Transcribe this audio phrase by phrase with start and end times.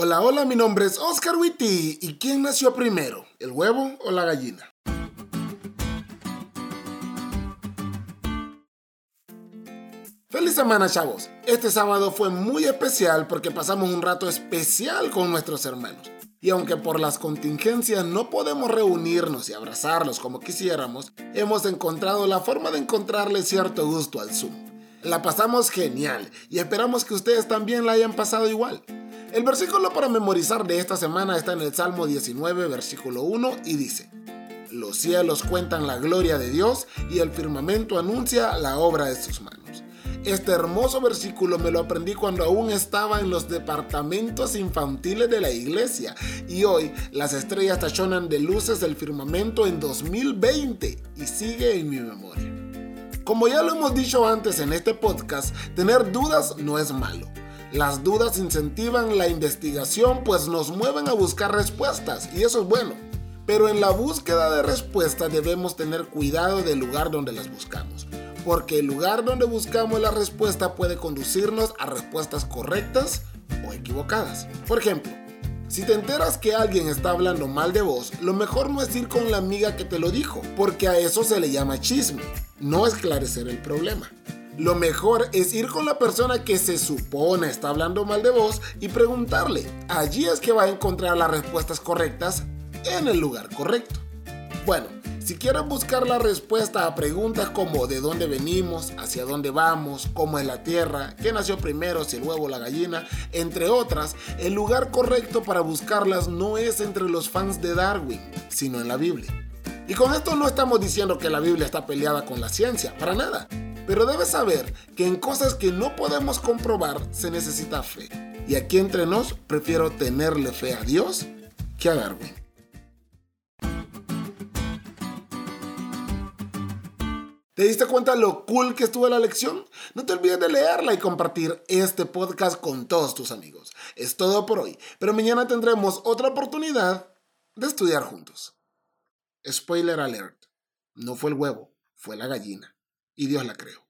[0.00, 1.98] Hola, hola, mi nombre es Oscar Witty.
[2.00, 4.72] ¿Y quién nació primero, el huevo o la gallina?
[10.30, 11.28] Feliz semana, chavos.
[11.46, 16.12] Este sábado fue muy especial porque pasamos un rato especial con nuestros hermanos.
[16.40, 22.38] Y aunque por las contingencias no podemos reunirnos y abrazarlos como quisiéramos, hemos encontrado la
[22.38, 24.54] forma de encontrarle cierto gusto al Zoom.
[25.02, 28.84] La pasamos genial y esperamos que ustedes también la hayan pasado igual.
[29.32, 33.76] El versículo para memorizar de esta semana está en el Salmo 19, versículo 1 y
[33.76, 34.08] dice,
[34.70, 39.42] Los cielos cuentan la gloria de Dios y el firmamento anuncia la obra de sus
[39.42, 39.84] manos.
[40.24, 45.50] Este hermoso versículo me lo aprendí cuando aún estaba en los departamentos infantiles de la
[45.50, 46.14] iglesia
[46.48, 52.00] y hoy las estrellas tachonan de luces del firmamento en 2020 y sigue en mi
[52.00, 52.50] memoria.
[53.24, 57.28] Como ya lo hemos dicho antes en este podcast, tener dudas no es malo.
[57.72, 62.94] Las dudas incentivan la investigación pues nos mueven a buscar respuestas y eso es bueno.
[63.44, 68.06] Pero en la búsqueda de respuestas debemos tener cuidado del lugar donde las buscamos.
[68.42, 73.22] Porque el lugar donde buscamos la respuesta puede conducirnos a respuestas correctas
[73.68, 74.46] o equivocadas.
[74.66, 75.12] Por ejemplo,
[75.68, 79.08] si te enteras que alguien está hablando mal de vos, lo mejor no es ir
[79.08, 82.22] con la amiga que te lo dijo, porque a eso se le llama chisme,
[82.60, 84.10] no esclarecer el problema.
[84.58, 88.60] Lo mejor es ir con la persona que se supone está hablando mal de vos
[88.80, 89.64] y preguntarle.
[89.86, 92.42] Allí es que va a encontrar las respuestas correctas
[92.84, 94.00] en el lugar correcto.
[94.66, 94.86] Bueno,
[95.20, 100.40] si quieres buscar la respuesta a preguntas como de dónde venimos, hacia dónde vamos, cómo
[100.40, 104.54] es la tierra, qué nació primero, si el huevo o la gallina, entre otras, el
[104.54, 109.32] lugar correcto para buscarlas no es entre los fans de Darwin, sino en la Biblia.
[109.86, 113.14] Y con esto no estamos diciendo que la Biblia está peleada con la ciencia, para
[113.14, 113.46] nada.
[113.88, 118.06] Pero debes saber que en cosas que no podemos comprobar se necesita fe.
[118.46, 121.24] Y aquí entre nos prefiero tenerle fe a Dios
[121.78, 122.34] que a Darwin.
[127.54, 129.64] ¿Te diste cuenta lo cool que estuvo la lección?
[129.94, 133.72] No te olvides de leerla y compartir este podcast con todos tus amigos.
[133.96, 137.10] Es todo por hoy, pero mañana tendremos otra oportunidad
[137.56, 138.54] de estudiar juntos.
[139.50, 140.44] Spoiler alert,
[140.94, 142.77] no fue el huevo, fue la gallina
[143.18, 143.82] y Dios la creó.